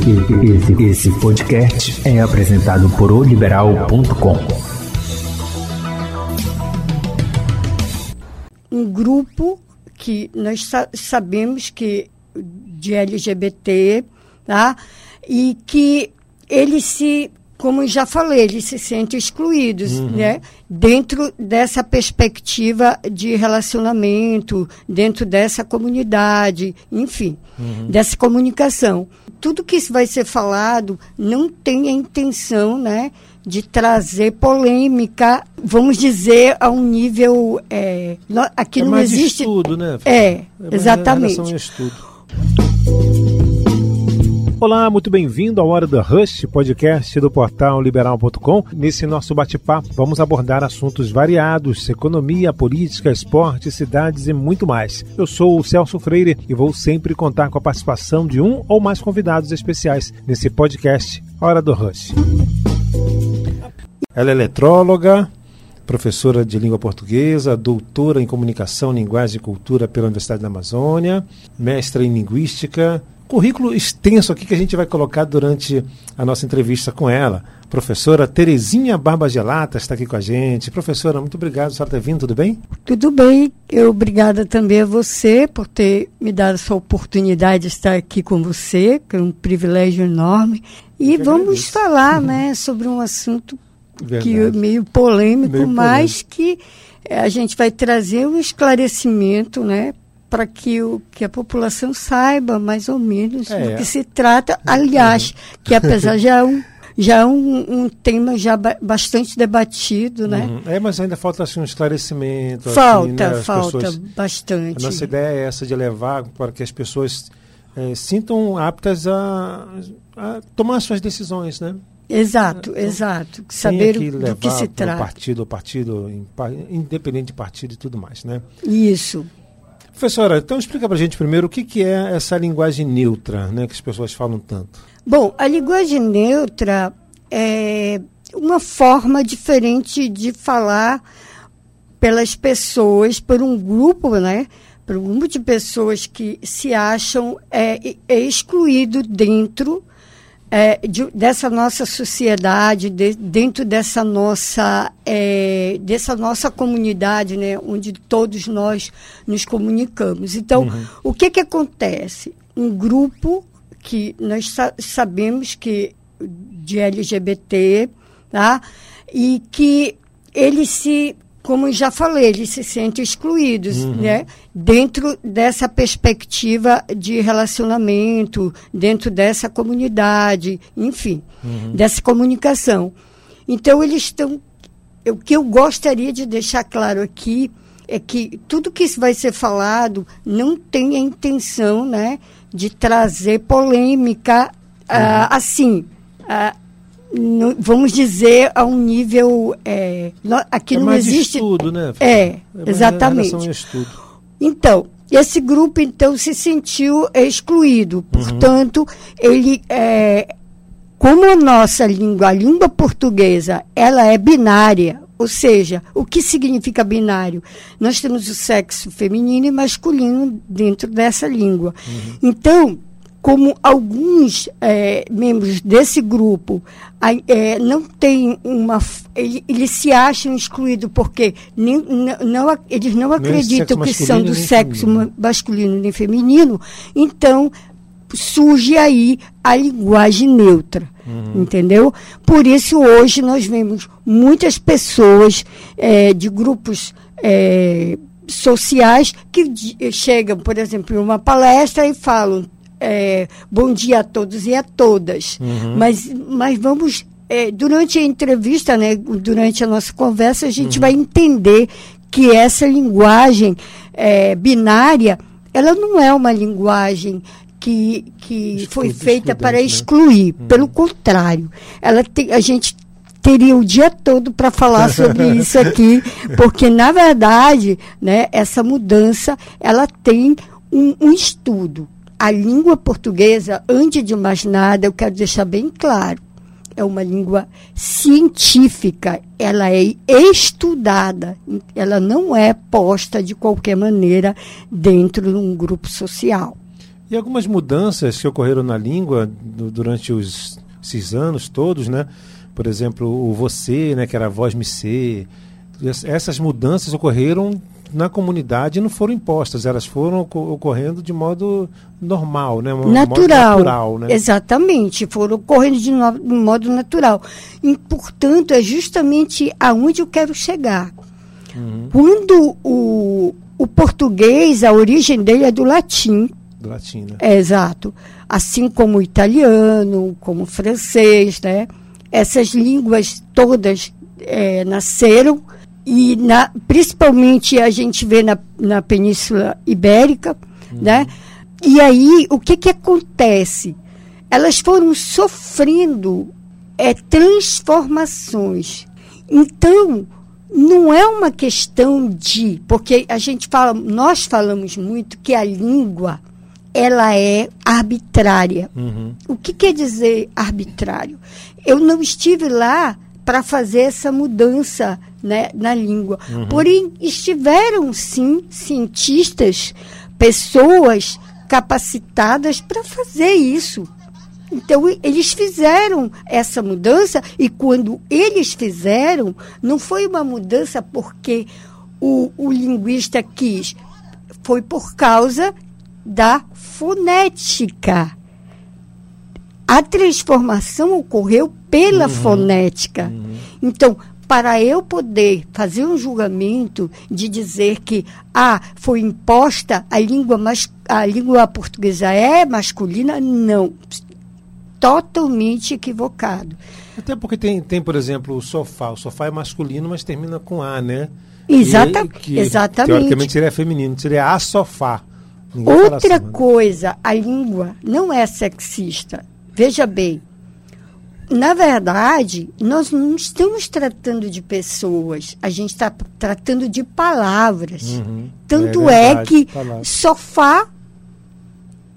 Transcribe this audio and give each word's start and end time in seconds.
Esse, 0.00 0.82
esse 0.84 1.20
podcast 1.20 2.08
é 2.08 2.20
apresentado 2.20 2.88
por 2.90 3.10
oliberal.com. 3.10 4.36
Um 8.70 8.90
grupo 8.90 9.58
que 9.94 10.30
nós 10.34 10.64
sa 10.64 10.88
sabemos 10.94 11.70
que 11.70 12.08
de 12.34 12.94
LGBT, 12.94 14.04
tá? 14.46 14.76
E 15.28 15.56
que 15.66 16.12
eles 16.48 16.84
se 16.84 17.30
como 17.58 17.84
já 17.88 18.06
falei, 18.06 18.42
eles 18.42 18.66
se 18.66 18.78
sentem 18.78 19.18
excluídos, 19.18 19.98
uhum. 19.98 20.10
né? 20.10 20.40
Dentro 20.70 21.32
dessa 21.36 21.82
perspectiva 21.82 22.96
de 23.10 23.34
relacionamento, 23.34 24.68
dentro 24.88 25.26
dessa 25.26 25.64
comunidade, 25.64 26.72
enfim, 26.90 27.36
uhum. 27.58 27.88
dessa 27.90 28.16
comunicação. 28.16 29.08
Tudo 29.40 29.64
que 29.64 29.78
vai 29.92 30.06
ser 30.06 30.24
falado 30.24 30.98
não 31.16 31.48
tem 31.48 31.88
a 31.88 31.92
intenção, 31.92 32.78
né? 32.78 33.12
De 33.46 33.62
trazer 33.62 34.32
polêmica, 34.32 35.44
vamos 35.62 35.96
dizer, 35.96 36.56
a 36.60 36.70
um 36.70 36.82
nível. 36.82 37.60
É, 37.70 38.16
aqui 38.56 38.80
é 38.80 38.84
não 38.84 38.98
existe. 38.98 39.42
Estudo, 39.42 39.76
né? 39.76 39.98
É, 40.04 40.26
é 40.26 40.46
exatamente. 40.72 41.40
Olá, 44.60 44.90
muito 44.90 45.08
bem-vindo 45.08 45.60
ao 45.60 45.68
Hora 45.68 45.86
do 45.86 46.00
Rush, 46.00 46.44
podcast 46.50 47.20
do 47.20 47.30
portal 47.30 47.80
liberal.com. 47.80 48.64
Nesse 48.72 49.06
nosso 49.06 49.32
bate-papo, 49.32 49.88
vamos 49.94 50.18
abordar 50.18 50.64
assuntos 50.64 51.12
variados: 51.12 51.88
economia, 51.88 52.52
política, 52.52 53.12
esporte, 53.12 53.70
cidades 53.70 54.26
e 54.26 54.32
muito 54.32 54.66
mais. 54.66 55.04
Eu 55.16 55.28
sou 55.28 55.60
o 55.60 55.62
Celso 55.62 56.00
Freire 56.00 56.36
e 56.48 56.54
vou 56.54 56.74
sempre 56.74 57.14
contar 57.14 57.50
com 57.50 57.58
a 57.58 57.60
participação 57.60 58.26
de 58.26 58.40
um 58.40 58.64
ou 58.66 58.80
mais 58.80 59.00
convidados 59.00 59.52
especiais 59.52 60.12
nesse 60.26 60.50
podcast 60.50 61.22
Hora 61.40 61.62
do 61.62 61.72
Rush. 61.72 62.12
Ela 64.12 64.30
é 64.30 64.32
eletróloga, 64.32 65.30
professora 65.86 66.44
de 66.44 66.58
língua 66.58 66.80
portuguesa, 66.80 67.56
doutora 67.56 68.20
em 68.20 68.26
comunicação, 68.26 68.92
linguagem 68.92 69.36
e 69.36 69.40
cultura 69.40 69.86
pela 69.86 70.08
Universidade 70.08 70.42
da 70.42 70.48
Amazônia, 70.48 71.24
mestra 71.56 72.04
em 72.04 72.12
linguística, 72.12 73.00
currículo 73.28 73.74
extenso 73.74 74.32
aqui 74.32 74.46
que 74.46 74.54
a 74.54 74.56
gente 74.56 74.74
vai 74.74 74.86
colocar 74.86 75.24
durante 75.24 75.84
a 76.16 76.24
nossa 76.24 76.46
entrevista 76.46 76.90
com 76.90 77.08
ela. 77.08 77.44
Professora 77.68 78.26
Terezinha 78.26 78.96
Barba 78.96 79.28
Gelata 79.28 79.76
está 79.76 79.92
aqui 79.94 80.06
com 80.06 80.16
a 80.16 80.20
gente. 80.20 80.70
Professora, 80.70 81.20
muito 81.20 81.34
obrigado 81.34 81.68
por 81.68 81.76
senhora 81.76 81.90
ter 81.90 82.00
vindo, 82.00 82.20
tudo 82.20 82.34
bem? 82.34 82.58
Tudo 82.86 83.10
bem. 83.10 83.52
Eu 83.68 83.90
obrigada 83.90 84.46
também 84.46 84.80
a 84.80 84.86
você 84.86 85.46
por 85.46 85.68
ter 85.68 86.08
me 86.18 86.32
dado 86.32 86.54
essa 86.54 86.74
oportunidade 86.74 87.62
de 87.62 87.68
estar 87.68 87.94
aqui 87.94 88.22
com 88.22 88.42
você, 88.42 88.98
que 89.06 89.16
é 89.16 89.20
um 89.20 89.30
privilégio 89.30 90.06
enorme. 90.06 90.64
E 90.98 91.18
vamos 91.18 91.40
agradeço. 91.42 91.72
falar 91.72 92.20
né, 92.22 92.54
sobre 92.54 92.88
um 92.88 93.00
assunto 93.00 93.58
que 94.22 94.38
é 94.38 94.50
meio 94.50 94.82
polêmico, 94.84 95.52
meio 95.52 95.68
mas 95.68 96.22
polêmico. 96.22 96.30
que 96.30 97.14
a 97.14 97.28
gente 97.28 97.54
vai 97.54 97.70
trazer 97.70 98.26
um 98.26 98.38
esclarecimento 98.38 99.62
né, 99.62 99.92
para 100.28 100.46
que, 100.46 100.82
o, 100.82 101.00
que 101.10 101.24
a 101.24 101.28
população 101.28 101.94
saiba 101.94 102.58
mais 102.58 102.88
ou 102.88 102.98
menos 102.98 103.50
é. 103.50 103.70
do 103.70 103.76
que 103.76 103.84
se 103.84 104.04
trata. 104.04 104.58
Aliás, 104.66 105.30
uhum. 105.30 105.58
que 105.64 105.74
apesar 105.74 106.16
já 106.18 106.38
é 106.38 106.44
um 106.44 106.62
já 107.00 107.18
é 107.18 107.24
um, 107.24 107.84
um 107.84 107.88
tema 107.88 108.36
já 108.36 108.56
bastante 108.82 109.36
debatido, 109.36 110.26
né? 110.26 110.46
Uhum. 110.46 110.62
É, 110.66 110.80
mas 110.80 110.98
ainda 110.98 111.16
falta 111.16 111.44
assim 111.44 111.60
um 111.60 111.64
esclarecimento. 111.64 112.70
Falta, 112.70 113.28
assim, 113.28 113.36
né? 113.36 113.42
falta 113.42 113.78
pessoas, 113.78 113.96
bastante. 113.96 114.84
A 114.84 114.88
nossa 114.88 115.04
ideia 115.04 115.28
é 115.28 115.44
essa 115.44 115.64
de 115.64 115.76
levar 115.76 116.24
para 116.24 116.50
que 116.50 116.60
as 116.60 116.72
pessoas 116.72 117.30
é, 117.76 117.94
sintam 117.94 118.58
aptas 118.58 119.06
a, 119.06 119.68
a, 120.16 120.40
tomar 120.56 120.80
suas 120.80 121.00
decisões, 121.00 121.60
né? 121.60 121.76
Exato, 122.08 122.70
então, 122.70 122.82
exato. 122.82 123.44
Saber 123.48 123.96
que 123.96 124.10
do 124.10 124.34
que 124.34 124.50
se 124.50 124.66
trata. 124.66 124.98
partido, 124.98 125.46
partido, 125.46 126.10
independente 126.68 127.26
de 127.26 127.32
partido 127.32 127.74
e 127.74 127.76
tudo 127.76 127.96
mais, 127.96 128.24
né? 128.24 128.42
Isso. 128.64 129.24
Professora, 129.98 130.38
então 130.38 130.60
explica 130.60 130.88
para 130.88 130.94
a 130.94 130.98
gente 130.98 131.16
primeiro 131.16 131.48
o 131.48 131.50
que, 131.50 131.64
que 131.64 131.82
é 131.82 132.14
essa 132.14 132.38
linguagem 132.38 132.86
neutra, 132.86 133.48
né, 133.48 133.66
que 133.66 133.72
as 133.72 133.80
pessoas 133.80 134.12
falam 134.12 134.38
tanto. 134.38 134.78
Bom, 135.04 135.34
a 135.36 135.48
linguagem 135.48 135.98
neutra 135.98 136.92
é 137.28 138.00
uma 138.32 138.60
forma 138.60 139.24
diferente 139.24 140.08
de 140.08 140.32
falar 140.32 141.02
pelas 141.98 142.36
pessoas, 142.36 143.18
por 143.18 143.42
um 143.42 143.58
grupo, 143.58 144.14
né? 144.20 144.46
Por 144.86 144.96
um 144.96 145.02
grupo 145.02 145.26
de 145.26 145.40
pessoas 145.40 146.06
que 146.06 146.38
se 146.44 146.72
acham 146.72 147.36
é, 147.50 147.96
é 148.08 148.20
excluído 148.20 149.02
dentro 149.02 149.82
é, 150.50 150.78
de, 150.86 151.10
dessa 151.10 151.50
nossa 151.50 151.84
sociedade, 151.84 152.90
de, 152.90 153.14
dentro 153.14 153.64
dessa 153.64 154.02
nossa, 154.02 154.92
é, 155.04 155.78
dessa 155.80 156.16
nossa 156.16 156.50
comunidade, 156.50 157.36
né, 157.36 157.58
onde 157.58 157.92
todos 157.92 158.46
nós 158.46 158.92
nos 159.26 159.44
comunicamos. 159.44 160.34
Então, 160.34 160.62
uhum. 160.64 160.86
o 161.04 161.14
que, 161.14 161.30
que 161.30 161.40
acontece? 161.40 162.34
Um 162.56 162.70
grupo 162.70 163.44
que 163.80 164.16
nós 164.18 164.50
sa 164.50 164.72
sabemos 164.78 165.54
que 165.54 165.94
de 166.20 166.78
LGBT, 166.80 167.88
tá? 168.30 168.60
e 169.12 169.42
que 169.50 169.96
ele 170.34 170.66
se 170.66 171.16
como 171.42 171.70
já 171.72 171.90
falei, 171.90 172.26
eles 172.26 172.50
se 172.50 172.62
sentem 172.62 173.02
excluídos, 173.02 173.78
uhum. 173.78 173.94
né? 173.94 174.26
Dentro 174.54 175.16
dessa 175.22 175.68
perspectiva 175.68 176.84
de 176.94 177.20
relacionamento, 177.20 178.52
dentro 178.72 179.10
dessa 179.10 179.48
comunidade, 179.48 180.60
enfim, 180.76 181.22
uhum. 181.42 181.72
dessa 181.72 182.02
comunicação. 182.02 182.92
Então, 183.46 183.82
eles 183.82 184.04
estão. 184.04 184.40
O 185.06 185.16
que 185.16 185.34
eu 185.34 185.42
gostaria 185.42 186.12
de 186.12 186.26
deixar 186.26 186.64
claro 186.64 187.00
aqui 187.00 187.50
é 187.86 187.98
que 187.98 188.38
tudo 188.46 188.70
que 188.70 188.86
vai 188.98 189.14
ser 189.14 189.32
falado 189.32 190.06
não 190.24 190.54
tem 190.56 190.96
a 190.96 190.98
intenção, 190.98 191.86
né, 191.86 192.18
de 192.52 192.68
trazer 192.68 193.40
polêmica 193.40 194.50
uh, 194.82 195.28
assim. 195.30 195.86
Uh, 196.20 196.67
no, 197.12 197.56
vamos 197.58 197.92
dizer, 197.92 198.50
a 198.54 198.64
um 198.64 198.78
nível. 198.78 199.54
É, 199.64 200.12
aqui 200.50 200.76
é 200.76 200.78
não 200.78 200.92
existe. 200.92 201.38
Estudo, 201.38 201.72
né? 201.72 201.92
É, 202.00 202.22
é 202.22 202.40
exatamente. 202.66 203.34
Então, 204.40 204.86
esse 205.10 205.40
grupo 205.40 205.80
então 205.80 206.16
se 206.16 206.34
sentiu 206.34 207.08
excluído. 207.14 207.98
Uhum. 207.98 208.02
Portanto, 208.02 208.78
uhum. 208.78 208.86
ele. 209.18 209.62
É, 209.68 210.34
como 210.98 211.24
a 211.24 211.36
nossa 211.36 211.86
língua, 211.86 212.28
a 212.28 212.32
língua 212.32 212.68
portuguesa, 212.68 213.62
ela 213.74 214.04
é 214.04 214.18
binária, 214.18 215.00
ou 215.16 215.28
seja, 215.28 215.80
o 215.94 216.04
que 216.04 216.20
significa 216.20 216.82
binário? 216.82 217.40
Nós 217.78 218.00
temos 218.00 218.28
o 218.28 218.34
sexo 218.34 218.90
feminino 218.90 219.46
e 219.46 219.50
masculino 219.52 220.42
dentro 220.48 220.90
dessa 220.90 221.28
língua. 221.28 221.72
Uhum. 221.86 222.18
Então, 222.20 222.78
como 223.28 223.54
alguns 223.62 224.48
é, 224.58 225.04
membros 225.10 225.60
desse 225.60 226.00
grupo 226.00 226.62
é, 227.26 227.58
não 227.58 227.82
têm 227.82 228.38
uma. 228.42 228.78
Eles 229.14 229.70
se 229.70 229.92
acham 229.92 230.34
excluídos 230.34 230.90
porque 230.94 231.34
nem, 231.54 231.76
não, 232.24 232.58
eles 232.70 232.94
não 232.94 233.12
acreditam 233.12 233.82
que 233.82 233.92
são 233.92 234.22
do 234.22 234.34
sexo 234.34 234.86
feminino. 234.86 235.12
masculino 235.18 235.76
nem 235.78 235.92
feminino, 235.92 236.58
então 236.96 237.52
surge 238.14 238.78
aí 238.78 239.18
a 239.44 239.54
linguagem 239.54 240.26
neutra. 240.26 240.88
Uhum. 241.06 241.42
Entendeu? 241.42 241.92
Por 242.24 242.46
isso, 242.46 242.78
hoje, 242.78 243.20
nós 243.20 243.44
vemos 243.44 243.90
muitas 244.06 244.56
pessoas 244.56 245.44
é, 245.76 246.14
de 246.14 246.30
grupos. 246.30 246.94
É, 247.22 247.98
sociais 248.30 249.14
que 249.32 249.50
chegam, 249.90 250.36
por 250.36 250.58
exemplo, 250.58 250.94
em 250.94 250.98
uma 250.98 251.18
palestra 251.18 251.86
e 251.86 251.94
falam 251.94 252.44
é, 252.80 253.28
bom 253.50 253.72
dia 253.72 254.00
a 254.00 254.04
todos 254.04 254.46
e 254.46 254.54
a 254.54 254.62
todas. 254.62 255.38
Uhum. 255.40 255.76
Mas, 255.76 256.10
mas 256.28 256.58
vamos, 256.58 257.06
é, 257.28 257.50
durante 257.50 257.98
a 257.98 258.02
entrevista, 258.02 258.76
né, 258.76 258.96
durante 258.96 259.62
a 259.62 259.66
nossa 259.66 259.92
conversa, 259.92 260.46
a 260.46 260.50
gente 260.50 260.76
uhum. 260.76 260.80
vai 260.80 260.92
entender 260.92 261.68
que 262.10 262.30
essa 262.30 262.66
linguagem 262.66 263.56
é, 263.92 264.34
binária, 264.34 265.18
ela 265.52 265.74
não 265.74 266.00
é 266.00 266.12
uma 266.12 266.32
linguagem 266.32 267.22
que, 267.58 268.04
que 268.18 268.68
foi 268.70 268.92
feita 268.92 269.34
para 269.34 269.58
né? 269.58 269.62
excluir. 269.62 270.34
Uhum. 270.38 270.46
Pelo 270.46 270.68
contrário, 270.68 271.50
ela 271.82 272.02
tem, 272.04 272.32
a 272.32 272.40
gente 272.40 272.76
teria 273.20 273.56
o 273.56 273.64
dia 273.64 273.90
todo 273.90 274.32
para 274.32 274.50
falar 274.50 274.88
sobre 274.88 275.28
isso 275.36 275.58
aqui, 275.58 276.02
porque 276.36 276.70
na 276.70 276.92
verdade, 276.92 277.78
né, 278.00 278.26
essa 278.32 278.62
mudança 278.62 279.36
ela 279.60 279.86
tem 279.86 280.36
um, 280.72 280.94
um 281.00 281.12
estudo 281.12 281.88
a 282.18 282.30
língua 282.30 282.76
portuguesa, 282.76 283.62
antes 283.68 284.04
de 284.04 284.16
mais 284.16 284.44
nada, 284.44 284.86
eu 284.86 284.92
quero 284.92 285.14
deixar 285.14 285.44
bem 285.44 285.70
claro, 285.70 286.20
é 286.76 286.84
uma 286.84 287.02
língua 287.02 287.46
científica, 287.74 289.20
ela 289.38 289.70
é 289.70 289.94
estudada, 290.06 291.36
ela 291.74 292.00
não 292.00 292.34
é 292.34 292.52
posta 292.52 293.22
de 293.22 293.34
qualquer 293.34 293.76
maneira 293.76 294.34
dentro 294.70 295.22
de 295.22 295.34
um 295.36 295.54
grupo 295.54 295.88
social. 295.88 296.56
E 297.10 297.16
algumas 297.16 297.46
mudanças 297.46 298.20
que 298.20 298.28
ocorreram 298.28 298.62
na 298.62 298.76
língua 298.76 299.30
durante 299.42 300.12
os, 300.12 300.58
esses 300.82 301.14
anos 301.14 301.48
todos, 301.48 301.88
né? 301.88 302.06
Por 302.54 302.66
exemplo, 302.66 303.08
o 303.08 303.32
você, 303.32 303.94
né, 303.94 304.06
que 304.06 304.14
era 304.14 304.26
a 304.26 304.28
voz 304.28 304.52
me 304.52 304.64
ser. 304.64 305.26
Essas 306.04 306.38
mudanças 306.38 306.92
ocorreram 306.92 307.62
na 307.92 308.08
comunidade 308.08 308.80
não 308.80 308.88
foram 308.88 309.12
impostas, 309.12 309.66
elas 309.66 309.86
foram 309.86 310.20
ocorrendo 310.20 311.02
de 311.02 311.12
modo 311.12 311.68
normal, 312.00 312.60
né? 312.60 312.72
Natural. 312.74 313.58
natural 313.58 313.98
né? 313.98 314.12
Exatamente, 314.12 315.06
foram 315.06 315.36
ocorrendo 315.36 315.78
de 315.78 315.92
modo 315.92 316.70
natural. 316.70 317.22
E, 317.62 317.76
portanto, 317.76 318.52
é 318.52 318.62
justamente 318.62 319.52
aonde 319.58 320.02
eu 320.02 320.06
quero 320.06 320.34
chegar. 320.34 320.92
Uhum. 321.56 321.88
Quando 321.90 322.56
o, 322.62 323.34
o 323.56 323.66
português, 323.66 324.62
a 324.62 324.72
origem 324.72 325.22
dele 325.22 325.44
é 325.44 325.50
do 325.50 325.64
latim. 325.64 326.30
Do 326.60 326.68
latim, 326.68 327.02
né? 327.02 327.16
É, 327.20 327.36
exato. 327.36 327.94
Assim 328.28 328.68
como 328.68 328.98
o 328.98 329.02
italiano, 329.02 330.16
como 330.20 330.42
o 330.42 330.46
francês, 330.46 331.40
né? 331.40 331.66
Essas 332.10 332.48
línguas 332.48 333.22
todas 333.34 333.92
é, 334.20 334.64
nasceram 334.64 335.42
e 335.88 336.16
na, 336.16 336.50
principalmente 336.68 337.58
a 337.58 337.70
gente 337.70 338.04
vê 338.04 338.22
na, 338.22 338.38
na 338.60 338.82
Península 338.82 339.58
Ibérica, 339.66 340.36
uhum. 340.70 340.82
né? 340.82 341.06
E 341.64 341.80
aí, 341.80 342.26
o 342.28 342.38
que 342.38 342.58
que 342.58 342.68
acontece? 342.68 343.74
Elas 344.30 344.58
foram 344.58 344.94
sofrendo 344.94 346.28
é, 346.76 346.92
transformações. 346.92 348.86
Então, 349.30 350.06
não 350.54 350.92
é 350.92 351.06
uma 351.06 351.30
questão 351.30 352.06
de, 352.06 352.60
porque 352.68 353.06
a 353.08 353.16
gente 353.16 353.48
fala, 353.50 353.72
nós 353.72 354.26
falamos 354.26 354.76
muito 354.76 355.18
que 355.20 355.34
a 355.34 355.42
língua 355.42 356.20
ela 356.74 357.16
é 357.16 357.48
arbitrária. 357.64 358.70
Uhum. 358.76 359.14
O 359.26 359.36
que 359.36 359.54
quer 359.54 359.72
dizer 359.72 360.28
arbitrário? 360.36 361.18
Eu 361.64 361.78
não 361.78 362.02
estive 362.02 362.46
lá 362.46 362.94
para 363.24 363.42
fazer 363.42 363.80
essa 363.80 364.12
mudança 364.12 365.00
né, 365.22 365.50
na 365.54 365.74
língua. 365.74 366.18
Uhum. 366.28 366.46
Porém, 366.48 366.92
estiveram 367.00 367.92
sim 367.92 368.44
cientistas, 368.50 369.74
pessoas 370.18 371.18
capacitadas 371.48 372.60
para 372.60 372.84
fazer 372.84 373.32
isso. 373.32 373.86
Então, 374.50 374.84
eles 375.02 375.32
fizeram 375.32 376.10
essa 376.26 376.62
mudança, 376.62 377.22
e 377.38 377.48
quando 377.48 378.00
eles 378.08 378.54
fizeram, 378.54 379.34
não 379.62 379.78
foi 379.78 380.06
uma 380.06 380.24
mudança 380.24 380.80
porque 380.80 381.46
o, 382.00 382.32
o 382.36 382.50
linguista 382.50 383.22
quis, 383.22 383.76
foi 384.42 384.62
por 384.62 384.94
causa 384.94 385.54
da 386.04 386.42
fonética. 386.54 388.16
A 389.66 389.82
transformação 389.82 390.98
ocorreu 390.98 391.52
pela 391.70 392.04
uhum. 392.04 392.14
fonética. 392.14 393.12
Uhum. 393.12 393.36
Então, 393.60 393.98
para 394.28 394.62
eu 394.62 394.82
poder 394.82 395.44
fazer 395.54 395.86
um 395.86 395.96
julgamento 395.96 396.90
de 397.10 397.28
dizer 397.28 397.80
que 397.80 398.04
ah, 398.32 398.60
foi 398.76 399.00
imposta 399.00 399.86
a 399.90 399.98
língua, 399.98 400.36
mas, 400.36 400.70
a 400.86 401.06
língua 401.06 401.46
portuguesa 401.46 402.12
é 402.12 402.44
masculina, 402.44 403.18
não 403.18 403.72
totalmente 404.78 405.74
equivocado. 405.74 406.54
Até 406.96 407.16
porque 407.16 407.36
tem, 407.36 407.60
tem, 407.60 407.80
por 407.80 407.96
exemplo, 407.96 408.36
o 408.36 408.42
sofá. 408.42 408.90
O 408.90 408.96
sofá 408.96 409.26
é 409.26 409.30
masculino, 409.30 409.88
mas 409.88 410.04
termina 410.04 410.38
com 410.38 410.62
A, 410.62 410.80
né? 410.80 411.08
Exata, 411.48 412.00
e, 412.00 412.08
que, 412.08 412.38
exatamente. 412.38 412.92
Teoricamente 412.92 413.32
seria 413.32 413.50
feminino, 413.50 413.98
seria 413.98 414.32
a 414.32 414.38
sofá. 414.38 415.02
Outra 415.56 415.96
assim, 415.96 416.08
né? 416.08 416.20
coisa, 416.30 416.96
a 417.02 417.14
língua 417.14 417.74
não 417.82 418.12
é 418.12 418.26
sexista. 418.26 419.24
Veja 419.54 419.86
bem, 419.86 420.20
na 421.30 421.54
verdade, 421.54 422.48
nós 422.60 422.90
não 422.90 423.14
estamos 423.16 423.68
tratando 423.68 424.30
de 424.30 424.40
pessoas, 424.42 425.36
a 425.42 425.50
gente 425.50 425.70
está 425.70 425.92
tratando 426.18 426.68
de 426.68 426.82
palavras. 426.82 427.82
Uhum, 427.82 428.30
Tanto 428.46 428.88
é, 428.88 429.14
verdade, 429.14 429.20
é 429.20 429.24
que 429.24 429.52
palavras. 429.52 429.88
sofá 429.88 430.68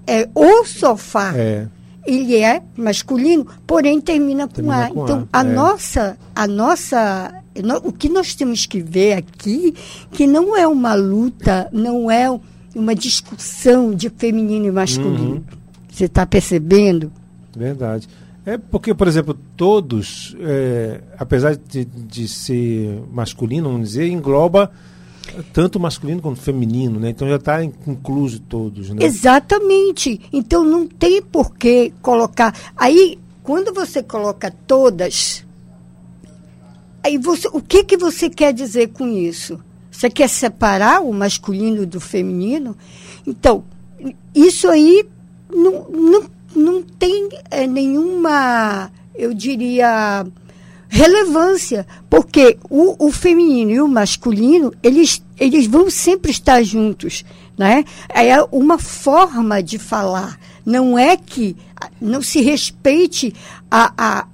é 0.06 0.28
o 0.34 0.64
sofá. 0.64 1.32
É 1.36 1.66
ele 2.04 2.36
é 2.36 2.62
masculino, 2.76 3.46
porém 3.66 4.00
termina 4.00 4.48
com 4.48 4.54
termina 4.54 4.86
A. 4.86 4.90
Com 4.90 5.04
então, 5.04 5.28
a, 5.32 5.40
a 5.40 5.44
é. 5.44 5.54
nossa, 5.54 6.18
a 6.34 6.46
nossa, 6.46 7.42
o 7.84 7.92
que 7.92 8.08
nós 8.08 8.34
temos 8.34 8.66
que 8.66 8.80
ver 8.80 9.14
aqui, 9.14 9.74
que 10.10 10.26
não 10.26 10.56
é 10.56 10.66
uma 10.66 10.94
luta, 10.94 11.68
não 11.72 12.10
é 12.10 12.28
uma 12.74 12.94
discussão 12.94 13.94
de 13.94 14.10
feminino 14.10 14.66
e 14.66 14.70
masculino. 14.70 15.34
Uhum. 15.34 15.42
Você 15.90 16.06
está 16.06 16.26
percebendo? 16.26 17.12
Verdade. 17.56 18.08
É 18.44 18.58
porque, 18.58 18.92
por 18.92 19.06
exemplo, 19.06 19.38
todos, 19.56 20.36
é, 20.40 21.00
apesar 21.16 21.56
de, 21.56 21.84
de 21.84 22.26
ser 22.26 23.00
masculino, 23.12 23.70
vamos 23.70 23.90
dizer, 23.90 24.08
engloba 24.08 24.70
tanto 25.52 25.78
masculino 25.78 26.20
quanto 26.20 26.40
feminino, 26.40 26.98
né? 26.98 27.10
Então 27.10 27.28
já 27.28 27.36
está 27.36 27.62
incluso 27.64 28.40
todos, 28.40 28.90
né? 28.90 29.04
Exatamente. 29.04 30.20
Então 30.32 30.64
não 30.64 30.86
tem 30.86 31.22
por 31.22 31.54
que 31.54 31.92
colocar. 32.02 32.54
Aí, 32.76 33.18
quando 33.42 33.72
você 33.72 34.02
coloca 34.02 34.52
todas, 34.66 35.44
aí 37.02 37.18
você, 37.18 37.48
o 37.52 37.60
que 37.60 37.84
que 37.84 37.96
você 37.96 38.28
quer 38.28 38.52
dizer 38.52 38.88
com 38.88 39.06
isso? 39.06 39.60
Você 39.90 40.10
quer 40.10 40.28
separar 40.28 41.00
o 41.00 41.12
masculino 41.12 41.86
do 41.86 42.00
feminino? 42.00 42.76
Então, 43.26 43.64
isso 44.34 44.68
aí 44.68 45.06
não, 45.48 45.86
não, 45.90 46.24
não 46.54 46.82
tem 46.82 47.28
é, 47.50 47.66
nenhuma, 47.66 48.90
eu 49.14 49.32
diria, 49.34 50.24
relevância, 50.88 51.86
porque 52.10 52.58
o, 52.68 53.06
o 53.06 53.10
feminino 53.10 53.70
e 53.70 53.80
o 53.80 53.88
masculino, 53.88 54.72
eles, 54.82 55.22
eles 55.40 55.66
vão 55.66 55.88
sempre 55.88 56.30
estar 56.30 56.62
juntos, 56.62 57.24
né? 57.56 57.84
É 58.10 58.42
uma 58.50 58.78
forma 58.78 59.62
de 59.62 59.78
falar, 59.78 60.38
não 60.66 60.98
é 60.98 61.16
que 61.16 61.56
não 62.00 62.20
se 62.20 62.40
respeite 62.42 63.34
a, 63.70 63.92
a, 63.96 64.26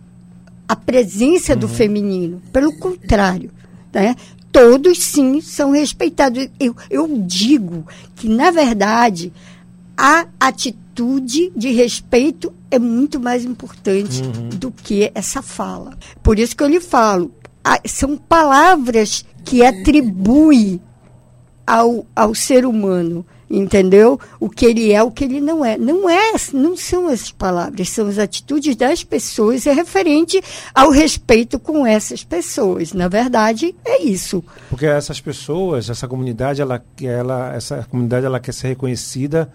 a 0.66 0.76
presença 0.76 1.52
uhum. 1.52 1.60
do 1.60 1.68
feminino, 1.68 2.42
pelo 2.52 2.76
contrário, 2.78 3.50
né? 3.92 4.16
Todos 4.50 4.98
sim 4.98 5.40
são 5.40 5.70
respeitados. 5.70 6.48
Eu, 6.58 6.74
eu 6.90 7.06
digo 7.24 7.86
que, 8.16 8.28
na 8.28 8.50
verdade, 8.50 9.32
a 9.96 10.26
atitude 10.40 10.87
de 11.56 11.70
respeito 11.70 12.52
é 12.70 12.78
muito 12.78 13.20
mais 13.20 13.44
importante 13.44 14.22
uhum. 14.22 14.48
do 14.50 14.70
que 14.70 15.10
essa 15.14 15.42
fala. 15.42 15.96
Por 16.22 16.38
isso 16.38 16.56
que 16.56 16.62
eu 16.62 16.68
lhe 16.68 16.80
falo, 16.80 17.30
são 17.86 18.16
palavras 18.16 19.24
que 19.44 19.64
atribui 19.64 20.80
ao, 21.66 22.06
ao 22.16 22.34
ser 22.34 22.64
humano, 22.64 23.24
entendeu? 23.50 24.18
O 24.40 24.48
que 24.48 24.64
ele 24.64 24.92
é, 24.92 25.02
o 25.02 25.10
que 25.10 25.24
ele 25.24 25.40
não 25.40 25.64
é. 25.64 25.76
Não 25.76 26.08
é, 26.08 26.32
não 26.52 26.76
são 26.76 27.10
essas 27.10 27.30
palavras, 27.30 27.90
são 27.90 28.06
as 28.08 28.18
atitudes 28.18 28.74
das 28.74 29.04
pessoas 29.04 29.66
é 29.66 29.72
referente 29.72 30.42
ao 30.74 30.90
respeito 30.90 31.58
com 31.58 31.86
essas 31.86 32.24
pessoas. 32.24 32.92
Na 32.92 33.08
verdade, 33.08 33.74
é 33.84 34.02
isso. 34.02 34.42
Porque 34.70 34.86
essas 34.86 35.20
pessoas, 35.20 35.90
essa 35.90 36.08
comunidade, 36.08 36.60
ela, 36.60 36.82
ela 37.02 37.54
essa 37.54 37.86
comunidade 37.90 38.26
ela 38.26 38.40
quer 38.40 38.52
ser 38.52 38.68
reconhecida 38.68 39.50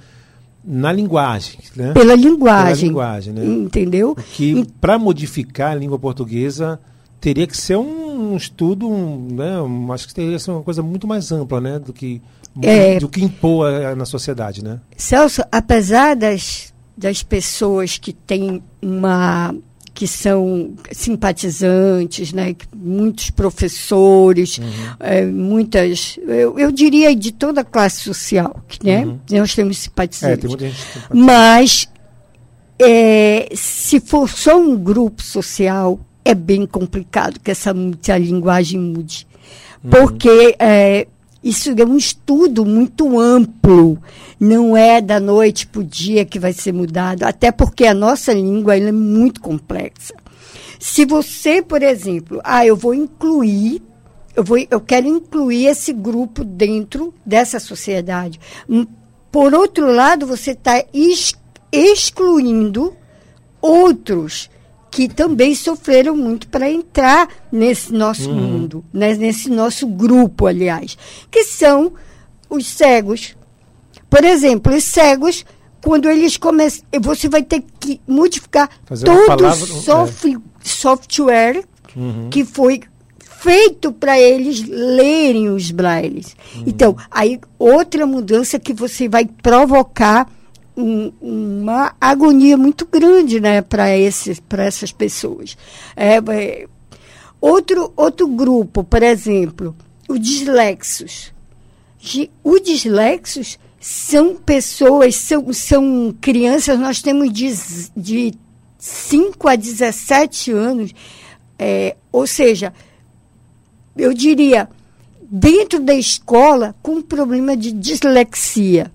na 0.63 0.91
linguagem, 0.91 1.59
né? 1.75 1.91
Pela 1.93 2.15
linguagem. 2.15 2.75
Pela 2.75 2.87
linguagem, 2.87 3.33
né? 3.33 3.45
Entendeu? 3.45 4.15
Que 4.15 4.65
para 4.79 4.97
modificar 4.97 5.71
a 5.71 5.75
língua 5.75 5.99
portuguesa 5.99 6.79
teria 7.19 7.47
que 7.47 7.55
ser 7.55 7.77
um, 7.77 8.35
estudo, 8.35 8.87
um, 8.87 9.27
né? 9.31 9.61
Um, 9.61 9.91
acho 9.91 10.07
que 10.07 10.13
teria 10.13 10.37
que 10.37 10.39
ser 10.43 10.51
uma 10.51 10.63
coisa 10.63 10.81
muito 10.81 11.07
mais 11.07 11.31
ampla, 11.31 11.59
né? 11.59 11.79
Do 11.79 11.91
que 11.91 12.21
é, 12.61 12.99
do 12.99 13.09
que 13.09 13.23
impor 13.23 13.95
na 13.95 14.05
sociedade, 14.05 14.63
né? 14.63 14.79
Celso, 14.95 15.43
apesar 15.51 16.15
das 16.15 16.73
das 16.95 17.23
pessoas 17.23 17.97
que 17.97 18.13
têm 18.13 18.61
uma 18.81 19.55
que 19.93 20.07
são 20.07 20.73
simpatizantes, 20.91 22.33
né? 22.33 22.55
muitos 22.75 23.29
professores, 23.29 24.57
uhum. 24.57 24.65
é, 24.99 25.23
muitas, 25.23 26.17
eu, 26.27 26.57
eu, 26.57 26.71
diria 26.71 27.15
de 27.15 27.31
toda 27.31 27.61
a 27.61 27.63
classe 27.63 28.01
social, 28.01 28.63
né? 28.83 29.05
Uhum. 29.05 29.19
nós 29.31 29.53
temos 29.53 29.77
simpatizantes. 29.77 30.33
É, 30.33 30.37
tem 30.37 30.49
muita 30.49 30.69
gente 30.69 30.81
simpatizante. 30.81 31.15
Mas 31.15 31.89
é, 32.79 33.49
se 33.53 33.99
for 33.99 34.27
só 34.27 34.57
um 34.59 34.75
grupo 34.75 35.21
social, 35.21 35.99
é 36.25 36.33
bem 36.33 36.65
complicado 36.65 37.39
que 37.39 37.51
essa 37.51 37.71
a 37.71 38.17
linguagem 38.17 38.79
mude. 38.79 39.27
Uhum. 39.83 39.89
Porque 39.91 40.55
é, 40.57 41.07
isso 41.43 41.71
é 41.71 41.85
um 41.85 41.97
estudo 41.97 42.65
muito 42.65 43.19
amplo, 43.19 44.01
não 44.39 44.77
é 44.77 45.01
da 45.01 45.19
noite 45.19 45.67
para 45.67 45.81
o 45.81 45.83
dia 45.83 46.23
que 46.23 46.39
vai 46.39 46.53
ser 46.53 46.71
mudado, 46.71 47.23
até 47.23 47.51
porque 47.51 47.85
a 47.85 47.93
nossa 47.93 48.33
língua 48.33 48.77
é 48.77 48.91
muito 48.91 49.41
complexa. 49.41 50.15
Se 50.79 51.05
você, 51.05 51.61
por 51.61 51.81
exemplo, 51.81 52.39
ah, 52.43 52.65
eu 52.65 52.75
vou 52.75 52.93
incluir, 52.93 53.81
eu, 54.35 54.43
vou, 54.43 54.57
eu 54.57 54.79
quero 54.79 55.07
incluir 55.07 55.67
esse 55.67 55.91
grupo 55.91 56.43
dentro 56.43 57.13
dessa 57.25 57.59
sociedade, 57.59 58.39
por 59.31 59.53
outro 59.53 59.91
lado, 59.91 60.27
você 60.27 60.51
está 60.51 60.83
ex 60.93 61.33
excluindo 61.71 62.95
outros 63.59 64.49
que 64.93 65.07
também 65.09 65.55
sofreram 65.55 66.15
muito 66.15 66.47
para 66.47 66.69
entrar 66.69 67.27
nesse 67.51 67.91
nosso 67.91 68.29
uhum. 68.29 68.35
mundo, 68.35 68.85
né? 68.93 69.15
nesse 69.15 69.49
nosso 69.49 69.87
grupo, 69.87 70.45
aliás, 70.45 70.95
que 71.31 71.43
são 71.43 71.93
os 72.47 72.67
cegos. 72.67 73.35
Por 74.07 74.23
exemplo, 74.23 74.71
os 74.71 74.83
cegos, 74.83 75.43
quando 75.83 76.07
eles 76.07 76.37
começam, 76.37 76.85
você 77.01 77.27
vai 77.27 77.41
ter 77.41 77.63
que 77.79 77.99
modificar 78.07 78.69
Fazer 78.85 79.05
todo 79.05 79.47
o 79.47 79.53
soft, 79.55 80.25
é. 80.25 80.37
software 80.61 81.63
uhum. 81.95 82.29
que 82.29 82.45
foi 82.45 82.81
feito 83.17 83.91
para 83.91 84.19
eles 84.19 84.63
lerem 84.67 85.49
os 85.49 85.71
brailles. 85.71 86.35
Uhum. 86.55 86.63
Então, 86.67 86.95
aí 87.09 87.39
outra 87.57 88.05
mudança 88.05 88.59
que 88.59 88.73
você 88.73 89.09
vai 89.09 89.25
provocar 89.25 90.29
um, 90.75 91.11
uma 91.21 91.95
agonia 91.99 92.57
muito 92.57 92.85
grande 92.85 93.39
né, 93.39 93.61
para 93.61 93.89
essas 93.89 94.91
pessoas. 94.91 95.57
É, 95.95 96.17
é, 96.17 96.67
outro, 97.39 97.93
outro 97.95 98.27
grupo, 98.27 98.83
por 98.83 99.03
exemplo, 99.03 99.75
os 100.07 100.19
dislexos. 100.19 101.33
Os 102.43 102.61
dislexos 102.61 103.57
são 103.79 104.35
pessoas, 104.35 105.15
são, 105.15 105.53
são 105.53 106.15
crianças, 106.19 106.79
nós 106.79 107.01
temos 107.01 107.31
de, 107.31 107.53
de 107.95 108.33
5 108.77 109.47
a 109.47 109.55
17 109.55 110.51
anos, 110.51 110.93
é, 111.57 111.95
ou 112.11 112.27
seja, 112.27 112.73
eu 113.95 114.13
diria, 114.13 114.67
dentro 115.21 115.79
da 115.79 115.93
escola 115.93 116.75
com 116.81 117.01
problema 117.01 117.55
de 117.55 117.71
dislexia 117.71 118.91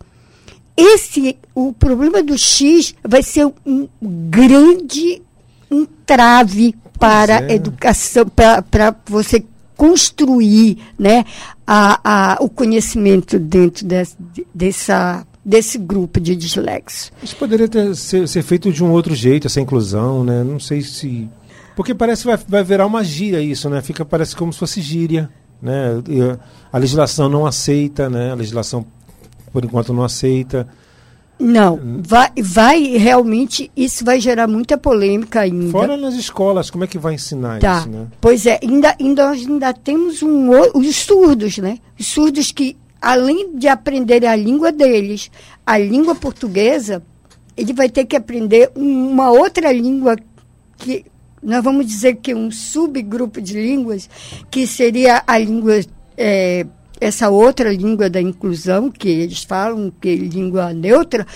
esse, 0.79 1.37
o 1.53 1.73
problema 1.73 2.23
do 2.23 2.39
X 2.39 2.95
vai 3.03 3.21
ser 3.21 3.53
um 3.67 3.89
grande 4.01 5.21
entrave 5.69 6.73
para 7.01 7.41
é. 7.41 7.53
a 7.53 7.55
educação, 7.55 8.27
para 8.27 8.95
você 9.05 9.45
construir 9.77 10.79
né, 10.97 11.25
a, 11.67 12.37
a, 12.37 12.37
o 12.41 12.49
conhecimento 12.49 13.41
dentro 13.41 13.85
desse, 13.85 14.17
dessa, 14.55 15.27
desse 15.45 15.79
grupo 15.79 16.21
de 16.21 16.37
dislexos. 16.37 17.11
Isso 17.25 17.35
poderia 17.35 17.67
ter, 17.67 17.97
ser, 17.97 18.29
ser, 18.29 18.43
feito 18.43 18.73
de 18.73 18.85
um 18.85 18.93
outro 18.93 19.17
jeito, 19.17 19.49
essa 19.49 19.61
inclusão, 19.61 20.23
né? 20.23 20.45
Não 20.45 20.61
sei 20.61 20.83
se. 20.83 21.29
Porque 21.75 21.93
parece 21.93 22.23
que 22.23 22.29
vai, 22.29 22.39
vai 22.49 22.65
virar 22.65 22.87
uma 22.87 23.03
gíria 23.03 23.41
isso, 23.41 23.69
né? 23.69 23.83
Fica, 23.83 24.05
parece 24.05 24.37
como 24.37 24.53
se 24.53 24.61
fosse 24.61 24.81
gíria. 24.81 25.29
Né? 25.61 26.03
A 26.73 26.79
legislação 26.79 27.29
não 27.29 27.47
aceita, 27.47 28.09
né? 28.09 28.31
A 28.31 28.35
legislação 28.35 28.87
por 29.53 29.65
enquanto 29.65 29.93
não 29.93 30.05
aceita. 30.05 30.69
Não, 31.39 31.79
vai, 32.03 32.31
vai 32.43 32.83
realmente, 32.97 33.71
isso 33.77 34.05
vai 34.05 34.19
gerar 34.19 34.49
muita 34.49 34.77
polêmica 34.77 35.41
ainda. 35.41 35.71
Fora 35.71 35.97
nas 35.97 36.15
escolas, 36.15 36.69
como 36.69 36.83
é 36.83 36.87
que 36.87 36.99
vai 36.99 37.15
ensinar 37.15 37.61
tá. 37.61 37.79
isso, 37.79 37.89
né? 37.89 38.09
Pois 38.21 38.45
é, 38.45 38.59
ainda, 38.61 38.97
ainda, 38.99 39.29
nós 39.29 39.47
ainda 39.47 39.73
temos 39.73 40.21
um, 40.21 40.51
os 40.75 40.97
surdos, 40.97 41.59
né? 41.59 41.79
Os 41.99 42.07
surdos 42.07 42.51
que, 42.51 42.77
além 43.01 43.57
de 43.57 43.69
aprenderem 43.69 44.29
a 44.29 44.35
língua 44.35 44.73
deles, 44.73 45.31
a 45.65 45.79
língua 45.79 46.17
portuguesa, 46.17 47.03
ele 47.57 47.73
vai 47.73 47.89
ter 47.89 48.05
que 48.05 48.17
aprender 48.17 48.73
uma 48.75 49.31
outra 49.31 49.73
língua 49.73 50.17
que 50.77 51.05
nós 51.41 51.63
vamos 51.63 51.87
dizer 51.87 52.17
que 52.17 52.35
um 52.35 52.51
subgrupo 52.51 53.41
de 53.41 53.55
línguas, 53.55 54.11
que 54.51 54.67
seria 54.67 55.23
a 55.25 55.39
língua 55.39 55.81
é, 56.17 56.67
essa 57.01 57.29
outra 57.29 57.73
língua 57.73 58.11
da 58.11 58.21
inclusão, 58.21 58.91
que 58.91 59.09
eles 59.09 59.45
falam, 59.45 59.93
que 60.01 60.09
é 60.09 60.15
língua 60.15 60.73
neutra, 60.73 61.27